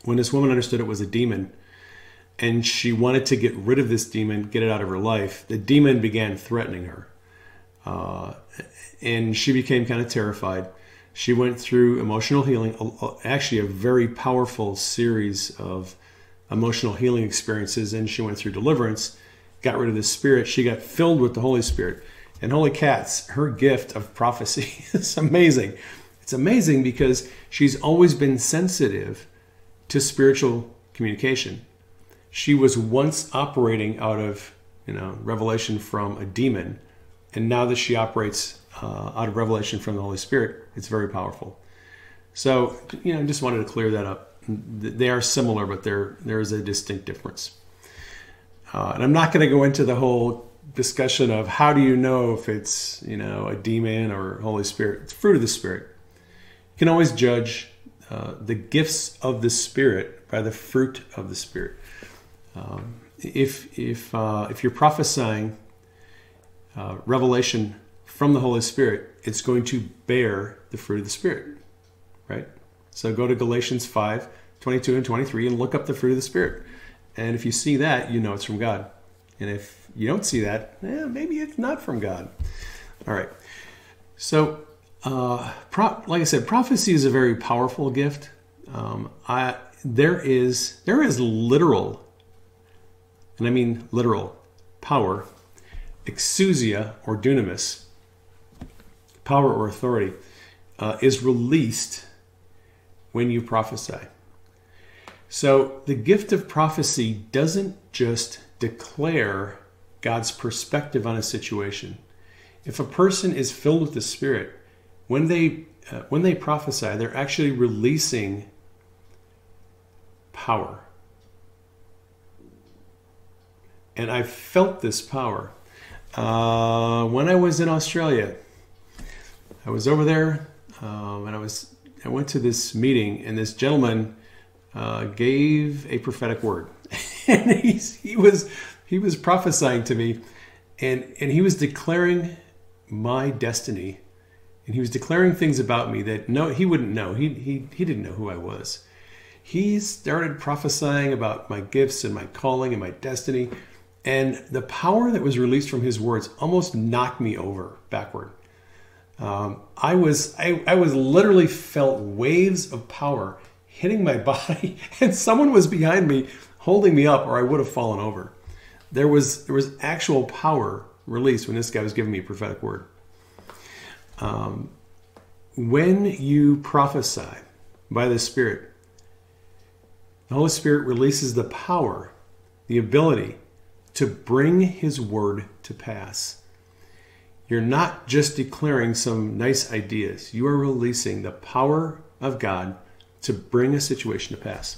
[0.04, 1.54] when this woman understood it was a demon
[2.39, 5.46] and she wanted to get rid of this demon, get it out of her life,
[5.48, 7.08] the demon began threatening her.
[7.86, 8.34] Uh,
[9.02, 10.67] and she became kind of terrified.
[11.13, 12.76] She went through emotional healing,
[13.24, 15.96] actually, a very powerful series of
[16.50, 19.17] emotional healing experiences and she went through deliverance,
[19.62, 20.48] got rid of the spirit.
[20.48, 22.04] She got filled with the Holy Spirit.
[22.41, 25.78] And holy cats, her gift of prophecy is amazing.
[26.22, 29.28] It's amazing because she's always been sensitive
[29.89, 31.65] to spiritual communication.
[32.32, 34.56] She was once operating out of,
[34.88, 36.80] you know, revelation from a demon,
[37.34, 41.10] and now that she operates uh, out of revelation from the Holy Spirit, it's very
[41.10, 41.60] powerful.
[42.34, 46.39] So, you know, just wanted to clear that up they are similar, but there there
[46.39, 47.58] is a distinct difference.
[48.74, 51.98] Uh, and I'm not going to go into the whole discussion of how do you
[51.98, 55.04] know if it's you know a demon or Holy Spirit.
[55.04, 55.84] It's fruit of the Spirit.
[55.84, 57.70] You can always judge
[58.10, 61.76] uh, the gifts of the Spirit by the fruit of the Spirit.
[62.56, 65.58] Um, if if uh, if you're prophesying
[66.76, 71.58] uh, revelation from the Holy Spirit, it's going to bear the fruit of the Spirit,
[72.28, 72.48] right?
[72.92, 74.28] So go to Galatians 5
[74.60, 76.64] 22 and 23 and look up the fruit of the Spirit.
[77.18, 78.90] And if you see that, you know it's from God.
[79.40, 82.30] And if you don't see that, eh, maybe it's not from God.
[83.08, 83.30] All right.
[84.16, 84.60] So,
[85.04, 88.30] uh, pro- like I said, prophecy is a very powerful gift.
[88.72, 92.06] Um, I, there is there is literal,
[93.42, 94.40] and I mean literal,
[94.82, 95.26] power,
[96.06, 97.86] exousia or dunamis,
[99.24, 100.14] power or authority,
[100.78, 102.06] uh, is released
[103.14, 103.98] when you prophesy.
[105.28, 109.58] So the gift of prophecy doesn't just declare
[110.02, 111.98] God's perspective on a situation.
[112.64, 114.52] If a person is filled with the Spirit,
[115.08, 118.52] when they uh, when they prophesy, they're actually releasing
[120.32, 120.81] power.
[124.02, 125.52] And I felt this power.
[126.16, 128.36] Uh, when I was in Australia,
[129.64, 130.48] I was over there
[130.82, 134.16] um, and I was I went to this meeting and this gentleman
[134.74, 136.68] uh, gave a prophetic word.
[137.28, 138.50] And he's, he was
[138.88, 140.22] he was prophesying to me
[140.80, 142.36] and and he was declaring
[142.90, 144.00] my destiny
[144.66, 147.14] and he was declaring things about me that no he wouldn't know.
[147.14, 148.84] He he, he didn't know who I was.
[149.44, 153.50] He started prophesying about my gifts and my calling and my destiny
[154.04, 158.32] and the power that was released from his words almost knocked me over backward
[159.22, 163.38] um, I was I, I was literally felt waves of power
[163.68, 167.70] hitting my body, and someone was behind me holding me up, or I would have
[167.70, 168.34] fallen over.
[168.92, 172.62] There was there was actual power released when this guy was giving me a prophetic
[172.64, 172.86] word.
[174.20, 174.70] Um,
[175.56, 177.38] when you prophesy
[177.90, 178.72] by the Spirit,
[180.30, 182.12] the Holy Spirit releases the power,
[182.68, 183.36] the ability
[183.96, 186.42] to bring His word to pass.
[187.48, 192.78] You're not just declaring some nice ideas, you are releasing the power of God
[193.24, 194.78] to bring a situation to pass.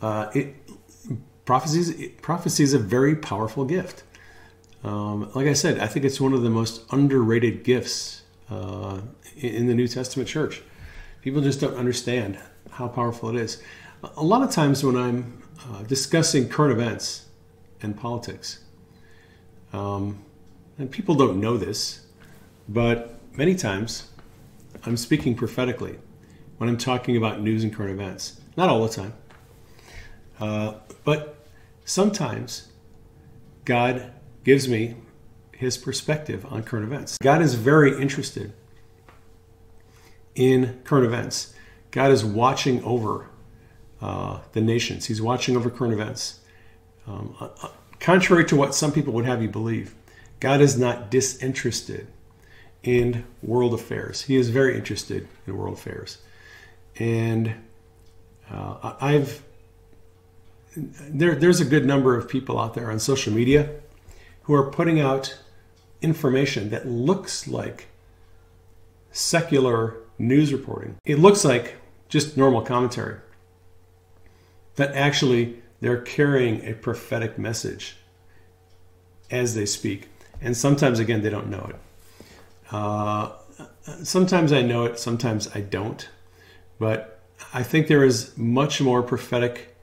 [0.00, 0.54] Uh, it,
[1.44, 4.02] prophecies, prophecy is a very powerful gift.
[4.82, 9.00] Um, like I said, I think it's one of the most underrated gifts uh,
[9.36, 10.62] in the New Testament church.
[11.22, 12.38] People just don't understand
[12.70, 13.62] how powerful it is.
[14.16, 17.26] A lot of times when I'm uh, discussing current events
[17.82, 18.60] and politics,
[19.72, 20.22] um,
[20.78, 22.06] and people don't know this,
[22.68, 24.10] but many times
[24.84, 25.98] I'm speaking prophetically
[26.58, 28.40] when I'm talking about news and current events.
[28.56, 29.14] Not all the time.
[30.38, 30.74] Uh,
[31.04, 31.36] but
[31.84, 32.68] sometimes
[33.64, 34.12] God
[34.44, 34.96] gives me
[35.52, 37.18] his perspective on current events.
[37.18, 38.52] God is very interested
[40.34, 41.54] in current events.
[41.90, 43.30] God is watching over
[44.00, 46.40] uh, the nations, He's watching over current events.
[47.06, 47.68] Um, uh, uh
[48.00, 49.94] contrary to what some people would have you believe,
[50.40, 52.06] God is not disinterested
[52.82, 54.22] in world affairs.
[54.22, 56.18] He is very interested in world affairs.
[56.98, 57.54] And
[58.50, 59.42] uh, I've
[60.76, 63.70] there, there's a good number of people out there on social media
[64.42, 65.38] who are putting out
[66.02, 67.86] information that looks like
[69.12, 70.96] secular news reporting.
[71.04, 71.76] It looks like
[72.08, 73.18] just normal commentary.
[74.76, 77.96] But actually, they're carrying a prophetic message
[79.30, 80.08] as they speak
[80.44, 81.76] and sometimes again they don't know it.
[82.70, 83.32] Uh,
[84.02, 86.08] sometimes I know it, sometimes I don't,
[86.78, 87.20] but
[87.52, 89.74] I think there is much more prophetic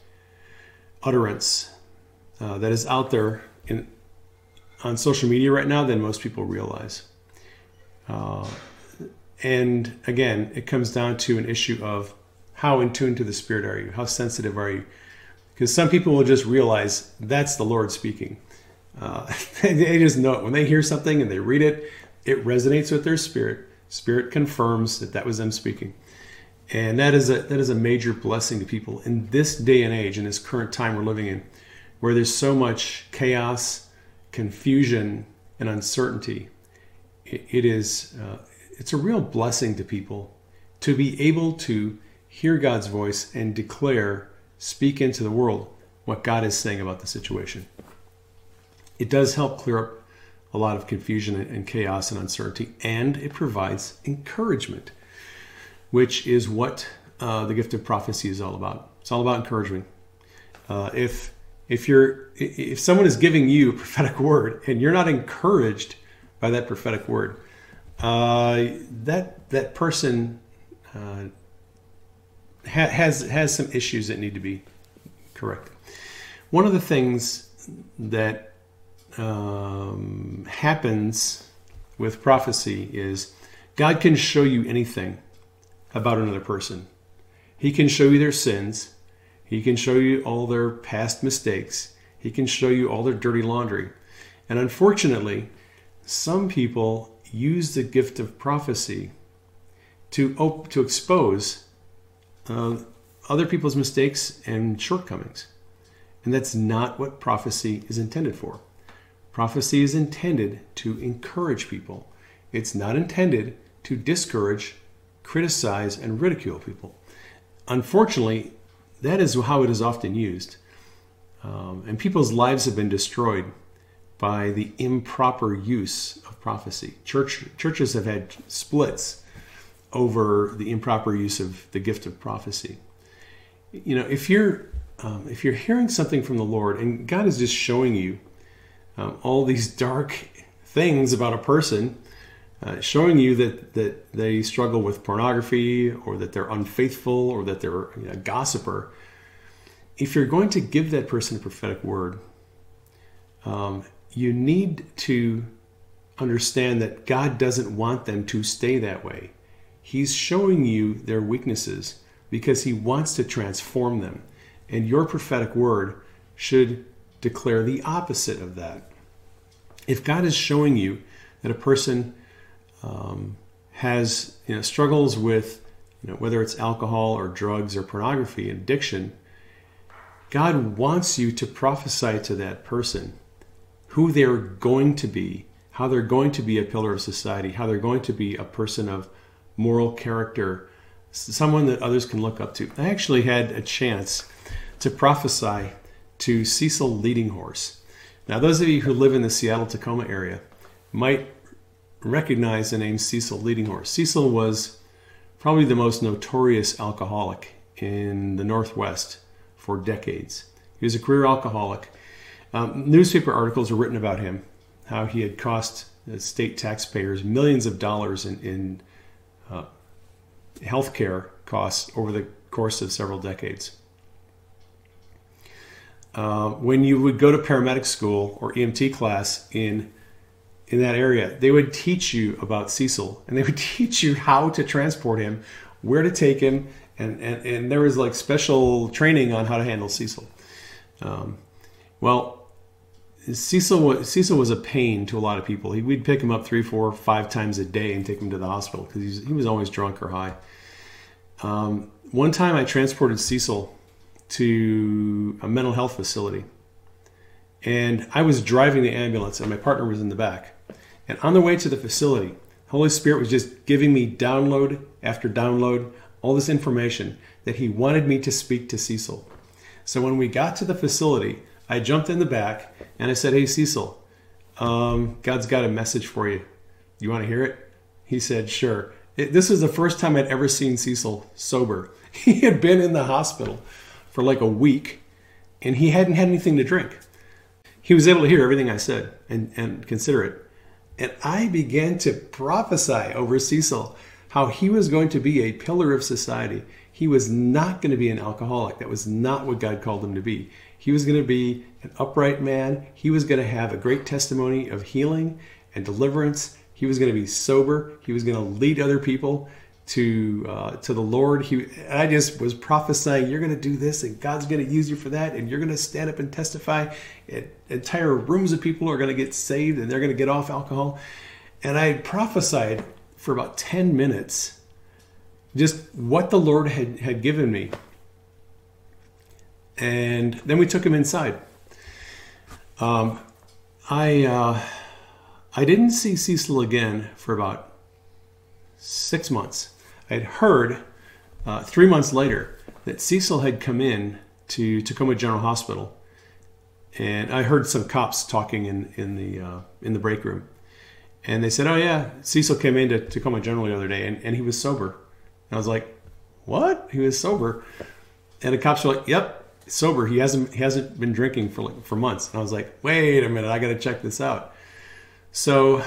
[1.04, 1.72] utterance
[2.40, 3.88] uh, that is out there in
[4.84, 7.04] on social media right now than most people realize.
[8.08, 8.48] Uh,
[9.44, 12.16] and again, it comes down to an issue of
[12.62, 13.90] how in tune to the Spirit are you?
[13.90, 14.86] How sensitive are you?
[15.56, 18.38] Because some people will just realize that's the Lord speaking.
[19.00, 20.44] Uh, they just know it.
[20.44, 21.92] When they hear something and they read it,
[22.24, 23.68] it resonates with their spirit.
[23.90, 25.96] Spirit confirms that that was them speaking.
[26.70, 29.92] And that is a that is a major blessing to people in this day and
[29.92, 31.42] age, in this current time we're living in,
[32.00, 33.90] where there's so much chaos,
[34.32, 35.26] confusion,
[35.60, 36.50] and uncertainty.
[37.26, 38.38] it, it is uh,
[38.78, 40.38] it's a real blessing to people
[40.82, 41.98] to be able to
[42.32, 45.74] hear God's voice and declare, speak into the world
[46.06, 47.68] what God is saying about the situation
[49.02, 49.92] it does help clear up
[50.54, 54.92] a lot of confusion and chaos and uncertainty, and it provides encouragement,
[55.90, 56.88] which is what
[57.20, 58.92] uh, the gift of prophecy is all about.
[59.02, 59.86] It's all about encouragement.
[60.70, 61.34] Uh, if
[61.68, 65.96] if you're if someone is giving you a prophetic word and you're not encouraged
[66.40, 67.38] by that prophetic word,
[68.02, 68.66] uh,
[69.04, 70.40] that that person
[70.94, 71.24] uh,
[72.66, 74.64] ha- has has some issues that need to be
[75.34, 75.74] corrected.
[76.50, 77.50] One of the things
[77.98, 78.54] that
[79.18, 81.48] um, happens
[81.98, 83.34] with prophecy is
[83.76, 85.20] God can show you anything
[85.94, 86.88] about another person.
[87.58, 88.96] He can show you their sins.
[89.46, 91.94] He can show you all their past mistakes.
[92.18, 93.90] He can show you all their dirty laundry.
[94.50, 95.50] And unfortunately,
[96.06, 99.12] some people use the gift of prophecy
[100.12, 101.66] to, op- to expose
[102.48, 105.48] other people's mistakes and shortcomings.
[106.24, 108.60] And that's not what prophecy is intended for.
[109.32, 112.08] Prophecy is intended to encourage people.
[112.52, 114.76] It's not intended to discourage,
[115.24, 116.96] criticize, and ridicule people.
[117.68, 118.52] Unfortunately,
[119.02, 120.58] that is how it is often used.
[121.44, 123.46] Um, and people's lives have been destroyed
[124.18, 126.96] by the improper use of prophecy.
[127.04, 129.21] Church, churches have had splits
[129.94, 132.78] over the improper use of the gift of prophecy.
[133.72, 134.68] you know, if you're
[135.00, 138.20] um, if you're hearing something from the Lord and God is just showing you
[138.98, 140.30] um, all these dark
[140.64, 141.98] things about a person,
[142.62, 147.62] uh, showing you that that they struggle with pornography or that they're unfaithful or that
[147.62, 148.92] they're you know, a gossiper,
[149.98, 152.20] if you're going to give that person a prophetic word,
[153.46, 155.46] um, you need to
[156.20, 159.32] understand that God doesn't want them to stay that way.
[159.82, 164.24] He's showing you their weaknesses because He wants to transform them.
[164.70, 166.02] And your prophetic word
[166.36, 166.86] should
[167.20, 168.90] declare the opposite of that.
[169.88, 171.02] If God is showing you
[171.42, 172.16] that a person
[172.84, 173.38] um,
[173.72, 175.64] has you know, struggles with
[176.04, 179.14] you know, whether it's alcohol or drugs or pornography, addiction,
[180.30, 183.20] God wants you to prophesy to that person
[183.88, 187.68] who they're going to be, how they're going to be a pillar of society, how
[187.68, 189.10] they're going to be a person of
[189.58, 190.70] moral character,
[191.12, 192.72] someone that others can look up to.
[192.78, 194.28] I actually had a chance
[194.80, 195.72] to prophesy
[196.20, 197.82] to Cecil Leading Horse.
[198.28, 200.42] Now, those of you who live in the Seattle Tacoma area
[200.92, 201.28] might
[202.02, 203.90] recognize the name Cecil Leading Horse.
[203.90, 204.80] Cecil was
[205.40, 209.20] probably the most notorious alcoholic in the Northwest
[209.56, 210.46] for decades.
[210.80, 211.92] He was a career alcoholic.
[212.54, 214.44] Um, newspaper articles were written about him,
[214.86, 215.86] how he had cost
[216.18, 218.82] state taxpayers millions of dollars in, in
[219.52, 219.66] uh,
[220.64, 223.78] health care costs over the course of several decades.
[226.14, 229.94] Uh, when you would go to paramedic school or EMT class in
[230.68, 234.50] in that area, they would teach you about Cecil and they would teach you how
[234.50, 235.44] to transport him,
[235.82, 239.64] where to take him, and, and, and there was like special training on how to
[239.64, 240.26] handle Cecil.
[241.02, 241.38] Um,
[242.00, 242.41] well,
[243.32, 245.72] Cecil was, Cecil was a pain to a lot of people.
[245.74, 248.38] He, we'd pick him up three, four, five times a day and take him to
[248.38, 250.34] the hospital because he was always drunk or high.
[251.44, 253.78] Um, one time I transported Cecil
[254.30, 256.46] to a mental health facility.
[257.64, 260.56] And I was driving the ambulance and my partner was in the back.
[261.08, 262.36] And on the way to the facility,
[262.70, 268.08] Holy Spirit was just giving me download after download all this information that he wanted
[268.08, 269.28] me to speak to Cecil.
[269.84, 273.32] So when we got to the facility, I jumped in the back and I said,
[273.32, 273.98] Hey, Cecil,
[274.58, 276.46] um, God's got a message for you.
[277.00, 277.72] You want to hear it?
[278.04, 278.94] He said, Sure.
[279.16, 281.92] It, this is the first time I'd ever seen Cecil sober.
[282.12, 283.62] He had been in the hospital
[284.10, 285.00] for like a week
[285.62, 287.00] and he hadn't had anything to drink.
[287.82, 290.46] He was able to hear everything I said and, and consider it.
[291.00, 293.96] And I began to prophesy over Cecil
[294.28, 296.64] how he was going to be a pillar of society.
[296.92, 298.80] He was not going to be an alcoholic.
[298.80, 300.50] That was not what God called him to be.
[300.82, 302.88] He was going to be an upright man.
[302.96, 305.40] He was going to have a great testimony of healing
[305.76, 306.58] and deliverance.
[306.74, 308.00] He was going to be sober.
[308.04, 309.48] He was going to lead other people
[309.86, 311.46] to uh, to the Lord.
[311.46, 314.90] He, I just was prophesying, you're going to do this, and God's going to use
[314.90, 316.92] you for that, and you're going to stand up and testify.
[317.30, 320.30] And entire rooms of people are going to get saved, and they're going to get
[320.30, 320.98] off alcohol.
[321.62, 322.84] And I prophesied
[323.18, 324.60] for about 10 minutes
[325.56, 327.70] just what the Lord had, had given me.
[329.82, 331.42] And then we took him inside.
[332.80, 333.20] Um,
[333.90, 334.62] I, uh,
[335.56, 337.74] I didn't see Cecil again for about
[338.78, 339.74] six months.
[340.10, 340.78] I had heard
[341.46, 345.98] uh, three months later that Cecil had come in to Tacoma General Hospital,
[346.98, 350.48] and I heard some cops talking in in the uh, in the break room,
[351.26, 354.36] and they said, "Oh yeah, Cecil came into Tacoma General the other day, and, and
[354.36, 354.98] he was sober."
[355.50, 355.98] And I was like,
[356.46, 356.90] "What?
[356.92, 357.64] He was sober?"
[358.42, 360.08] And the cops were like, "Yep, sober.
[360.08, 363.24] He hasn't he hasn't been drinking for like for months." And I was like, "Wait
[363.24, 364.54] a minute, I got to check this out."
[365.32, 365.84] So,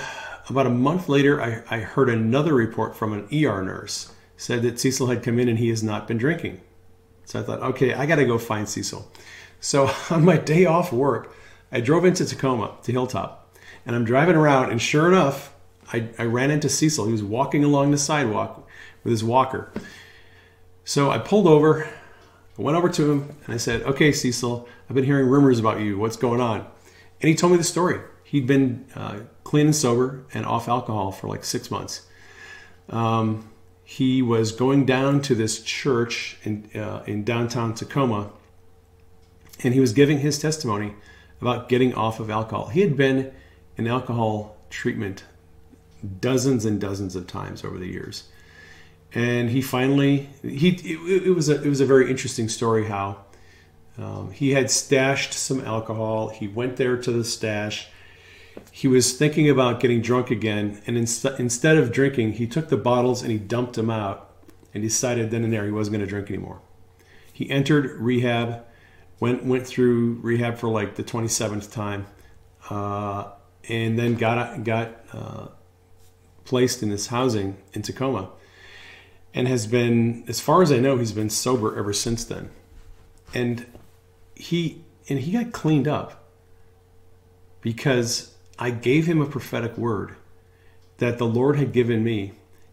[0.49, 4.81] about a month later, I, I heard another report from an ER nurse said that
[4.81, 6.61] Cecil had come in and he has not been drinking.
[7.25, 9.11] So I thought, okay, I got to go find Cecil.
[9.61, 11.35] So on my day off work,
[11.73, 13.57] I drove into Tacoma to Hilltop
[13.87, 15.53] and I'm driving around, and sure enough,
[15.93, 17.07] I, I ran into Cecil.
[17.07, 18.67] He was walking along the sidewalk
[19.03, 19.71] with his walker.
[20.85, 21.89] So I pulled over,
[22.59, 25.81] I went over to him, and I said, Okay, Cecil, I've been hearing rumors about
[25.81, 25.99] you.
[25.99, 26.61] What's going on?
[27.21, 28.01] And he told me the story.
[28.23, 32.07] He'd been uh, clean and sober and off alcohol for like six months.
[32.91, 33.51] Um,
[33.85, 38.31] he was going down to this church in, uh, in downtown Tacoma,
[39.63, 40.95] and he was giving his testimony
[41.41, 42.69] about getting off of alcohol.
[42.69, 43.33] He had been
[43.77, 45.25] in alcohol treatment
[46.21, 48.25] dozens and dozens of times over the years.
[49.15, 53.25] And he finally he it, it was a it was a very interesting story how
[53.97, 56.29] um, he had stashed some alcohol.
[56.31, 57.89] He went there to the stash.
[58.71, 62.77] He was thinking about getting drunk again, and inst- instead of drinking, he took the
[62.77, 64.33] bottles and he dumped them out,
[64.73, 66.61] and decided then and there he wasn't going to drink anymore.
[67.33, 68.65] he entered rehab,
[69.21, 72.07] went went through rehab for like the 27th time,
[72.71, 73.31] uh,
[73.69, 75.47] and then got got uh,
[76.45, 78.31] placed in this housing in Tacoma,
[79.35, 82.51] and has been, as far as I know, he's been sober ever since then,
[83.35, 83.67] and
[84.35, 86.25] he and he got cleaned up
[87.61, 90.15] because I gave him a prophetic word
[90.99, 92.33] that the Lord had given me,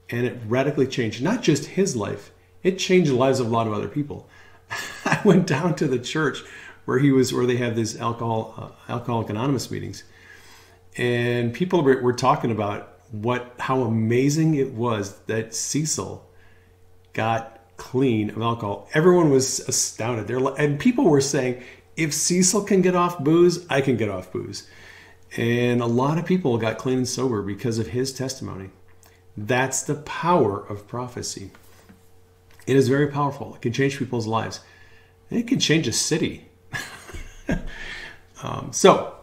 [0.09, 2.31] and it radically changed not just his life,
[2.61, 4.29] it changed the lives of a lot of other people.
[5.05, 6.43] I went down to the church
[6.85, 8.53] where he was, where they have these alcohol
[8.87, 10.03] uh, alcoholic anonymous meetings,
[10.95, 16.27] and people were, were talking about what how amazing it was that Cecil
[17.13, 18.87] got clean of alcohol.
[18.93, 20.27] Everyone was astounded.
[20.27, 21.63] They're and people were saying,
[21.97, 24.67] if Cecil can get off booze, I can get off booze.
[25.37, 28.69] And a lot of people got clean and sober because of his testimony.
[29.37, 31.51] That's the power of prophecy.
[32.67, 33.55] It is very powerful.
[33.55, 34.59] It can change people's lives.
[35.29, 36.45] It can change a city.
[38.43, 39.15] um, so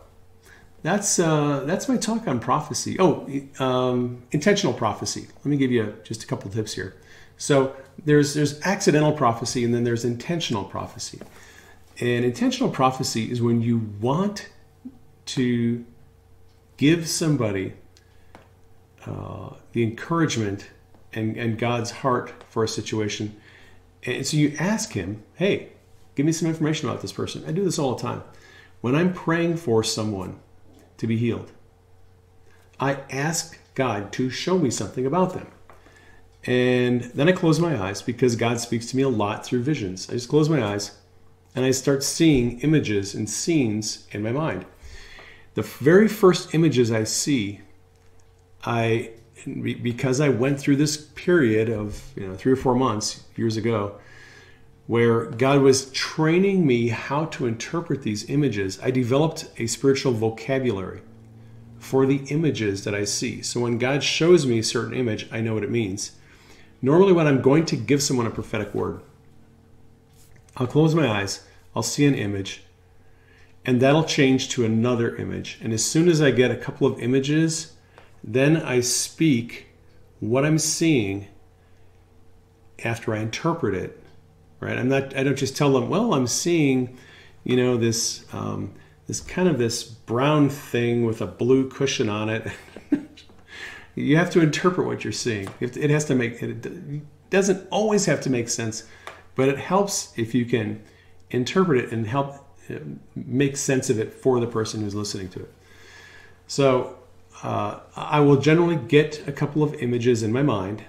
[0.82, 2.96] that's uh, that's my talk on prophecy.
[2.98, 3.28] Oh,
[3.58, 5.28] um, intentional prophecy.
[5.38, 6.96] Let me give you just a couple tips here.
[7.38, 7.74] So
[8.04, 11.20] there's there's accidental prophecy and then there's intentional prophecy.
[12.00, 14.48] And intentional prophecy is when you want
[15.26, 15.84] to
[16.76, 17.74] give somebody
[19.04, 20.70] uh, the encouragement
[21.12, 23.40] and, and God's heart for a situation.
[24.04, 25.70] And so you ask Him, hey,
[26.14, 27.44] give me some information about this person.
[27.46, 28.22] I do this all the time.
[28.80, 30.38] When I'm praying for someone
[30.98, 31.50] to be healed,
[32.78, 35.48] I ask God to show me something about them.
[36.44, 40.08] And then I close my eyes because God speaks to me a lot through visions.
[40.08, 40.92] I just close my eyes
[41.54, 44.64] and I start seeing images and scenes in my mind.
[45.54, 47.60] The very first images I see,
[48.64, 49.10] I
[49.72, 53.98] because I went through this period of you know three or four months years ago,
[54.86, 58.78] where God was training me how to interpret these images.
[58.82, 61.02] I developed a spiritual vocabulary
[61.78, 63.42] for the images that I see.
[63.42, 66.12] So when God shows me a certain image, I know what it means.
[66.80, 69.00] Normally, when I'm going to give someone a prophetic word,
[70.56, 72.64] I'll close my eyes, I'll see an image,
[73.64, 75.58] and that'll change to another image.
[75.62, 77.74] And as soon as I get a couple of images,
[78.22, 79.66] then I speak
[80.20, 81.28] what I'm seeing
[82.84, 84.02] after I interpret it.
[84.60, 84.76] Right?
[84.76, 85.16] I'm not.
[85.16, 85.88] I don't just tell them.
[85.88, 86.96] Well, I'm seeing,
[87.44, 88.74] you know, this um,
[89.06, 92.50] this kind of this brown thing with a blue cushion on it.
[93.98, 95.48] you have to interpret what you're seeing.
[95.60, 96.42] It has to make.
[96.42, 98.84] It doesn't always have to make sense,
[99.34, 100.82] but it helps if you can
[101.30, 102.46] interpret it and help
[103.14, 105.52] make sense of it for the person who's listening to it.
[106.46, 106.98] So
[107.42, 110.84] uh, I will generally get a couple of images in my mind.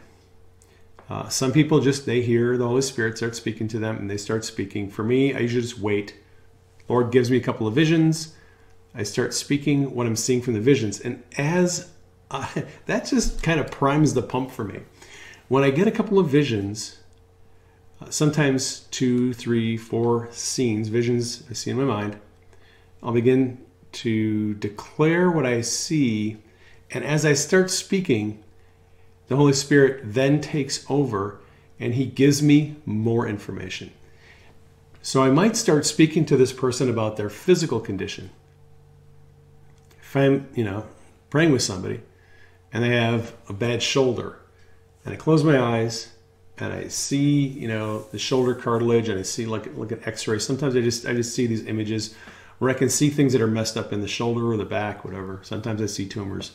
[1.09, 4.17] Uh, some people just they hear the Holy Spirit start speaking to them and they
[4.17, 4.89] start speaking.
[4.89, 6.15] For me, I usually just wait.
[6.87, 8.35] Lord gives me a couple of visions.
[8.93, 11.91] I start speaking what I'm seeing from the visions, and as
[12.31, 14.81] I, uh, that just kind of primes the pump for me.
[15.47, 16.99] When I get a couple of visions,
[18.01, 22.19] uh, sometimes two, three, four scenes, visions I see in my mind.
[23.01, 23.59] I'll begin
[23.91, 26.37] to declare what I see.
[26.91, 28.43] And as I start speaking,
[29.27, 31.39] the Holy Spirit then takes over
[31.79, 33.91] and he gives me more information.
[35.01, 38.31] So I might start speaking to this person about their physical condition.
[40.01, 40.85] If I'm, you know,
[41.29, 42.01] praying with somebody
[42.71, 44.39] and they have a bad shoulder,
[45.03, 46.09] and I close my eyes
[46.59, 50.39] and I see, you know, the shoulder cartilage, and I see like look at X-ray.
[50.39, 52.15] Sometimes I just I just see these images
[52.57, 55.05] where I can see things that are messed up in the shoulder or the back,
[55.05, 55.39] whatever.
[55.43, 56.51] Sometimes I see tumors.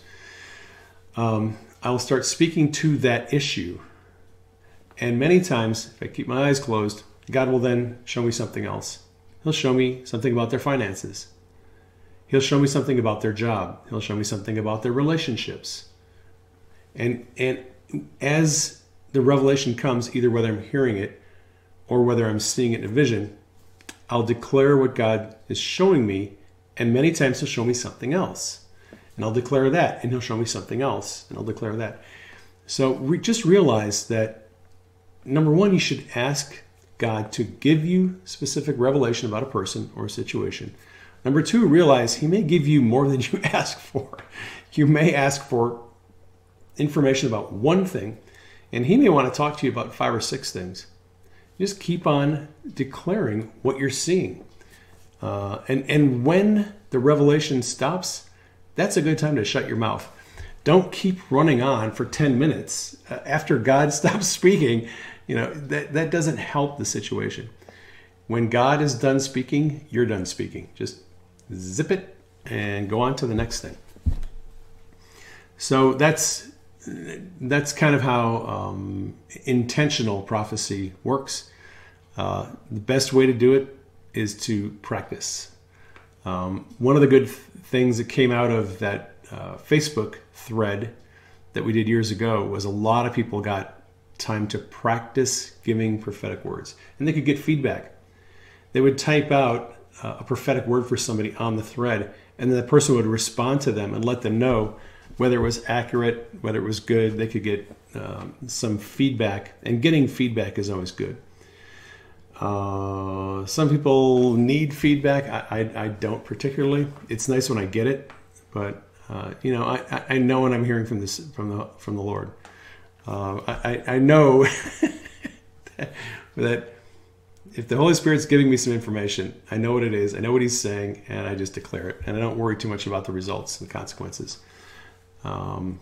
[1.16, 3.80] Um, I will start speaking to that issue,
[4.98, 8.66] and many times, if I keep my eyes closed, God will then show me something
[8.66, 9.04] else.
[9.42, 11.28] He'll show me something about their finances.
[12.26, 13.88] He'll show me something about their job.
[13.88, 15.90] He'll show me something about their relationships.
[16.94, 17.64] And and
[18.20, 18.82] as
[19.12, 21.20] the revelation comes either whether I'm hearing it
[21.88, 23.36] or whether I'm seeing it in a vision,
[24.10, 26.34] I'll declare what God is showing me,
[26.76, 28.64] and many times He'll show me something else.
[29.16, 32.02] And I'll declare that, and He'll show me something else, and I'll declare that.
[32.66, 34.48] So we just realize that
[35.24, 36.62] number one, you should ask
[36.98, 40.74] God to give you specific revelation about a person or a situation.
[41.24, 44.18] Number two, realize He may give you more than you ask for.
[44.72, 45.80] You may ask for
[46.78, 48.18] information about one thing,
[48.72, 50.86] and he may want to talk to you about five or six things.
[51.58, 54.44] Just keep on declaring what you're seeing.
[55.22, 58.28] Uh, and, and when the revelation stops,
[58.74, 60.10] that's a good time to shut your mouth.
[60.64, 64.88] Don't keep running on for 10 minutes uh, after God stops speaking.
[65.26, 67.48] You know, that, that doesn't help the situation.
[68.26, 70.68] when God is done speaking, you're done speaking.
[70.74, 71.00] Just
[71.54, 72.16] zip it
[72.46, 73.76] and go on to the next thing.
[75.56, 76.50] So that's
[76.86, 79.14] that's kind of how um,
[79.44, 81.50] intentional prophecy works.
[82.16, 83.76] Uh, the best way to do it
[84.12, 85.50] is to practice.
[86.24, 90.94] Um, one of the good th- things that came out of that uh, Facebook thread
[91.52, 93.82] that we did years ago was a lot of people got
[94.18, 97.92] time to practice giving prophetic words, and they could get feedback.
[98.72, 102.58] They would type out uh, a prophetic word for somebody on the thread, and then
[102.58, 104.76] the person would respond to them and let them know
[105.16, 107.16] whether it was accurate, whether it was good.
[107.16, 111.16] They could get um, some feedback, and getting feedback is always good.
[112.40, 115.24] Uh, some people need feedback.
[115.28, 116.88] I, I, I, don't particularly.
[117.08, 118.10] It's nice when I get it,
[118.52, 121.94] but uh, you know, I, I know when I'm hearing from this from the from
[121.96, 122.32] the Lord.
[123.06, 124.44] Uh, I, I know
[126.36, 126.74] that
[127.54, 130.32] if the Holy Spirit's giving me some information, I know what it is, I know
[130.32, 133.04] what He's saying, and I just declare it, and I don't worry too much about
[133.04, 134.38] the results and the consequences.
[135.24, 135.80] Um,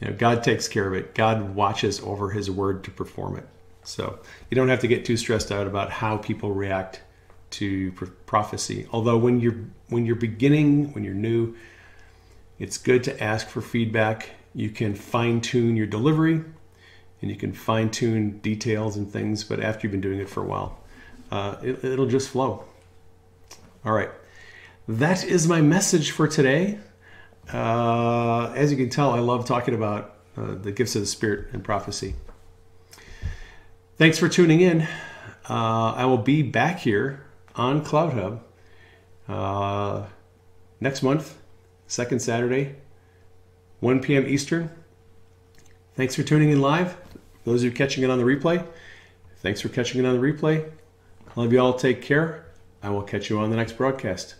[0.00, 1.14] you know, God takes care of it.
[1.14, 3.46] God watches over His word to perform it.
[3.84, 4.18] So
[4.50, 7.00] you don't have to get too stressed out about how people react
[7.50, 7.92] to
[8.26, 8.86] prophecy.
[8.92, 9.56] Although when you're
[9.88, 11.54] when you're beginning, when you're new,
[12.58, 14.30] it's good to ask for feedback.
[14.54, 16.42] You can fine tune your delivery,
[17.20, 19.44] and you can fine tune details and things.
[19.44, 20.78] But after you've been doing it for a while,
[21.30, 22.64] uh, it, it'll just flow.
[23.84, 24.10] All right,
[24.88, 26.78] that is my message for today.
[27.52, 31.48] Uh, as you can tell, I love talking about uh, the gifts of the Spirit
[31.52, 32.14] and prophecy.
[33.96, 34.82] Thanks for tuning in.
[35.48, 37.24] Uh, I will be back here
[37.54, 38.40] on CloutHub
[39.28, 40.06] uh,
[40.80, 41.38] next month,
[41.86, 42.76] second Saturday,
[43.80, 44.26] 1 p.m.
[44.26, 44.70] Eastern.
[45.94, 46.96] Thanks for tuning in live.
[47.44, 48.64] Those who are catching it on the replay,
[49.38, 50.70] thanks for catching it on the replay.
[51.36, 51.74] Love you all.
[51.74, 52.46] Take care.
[52.82, 54.34] I will catch you on the next broadcast.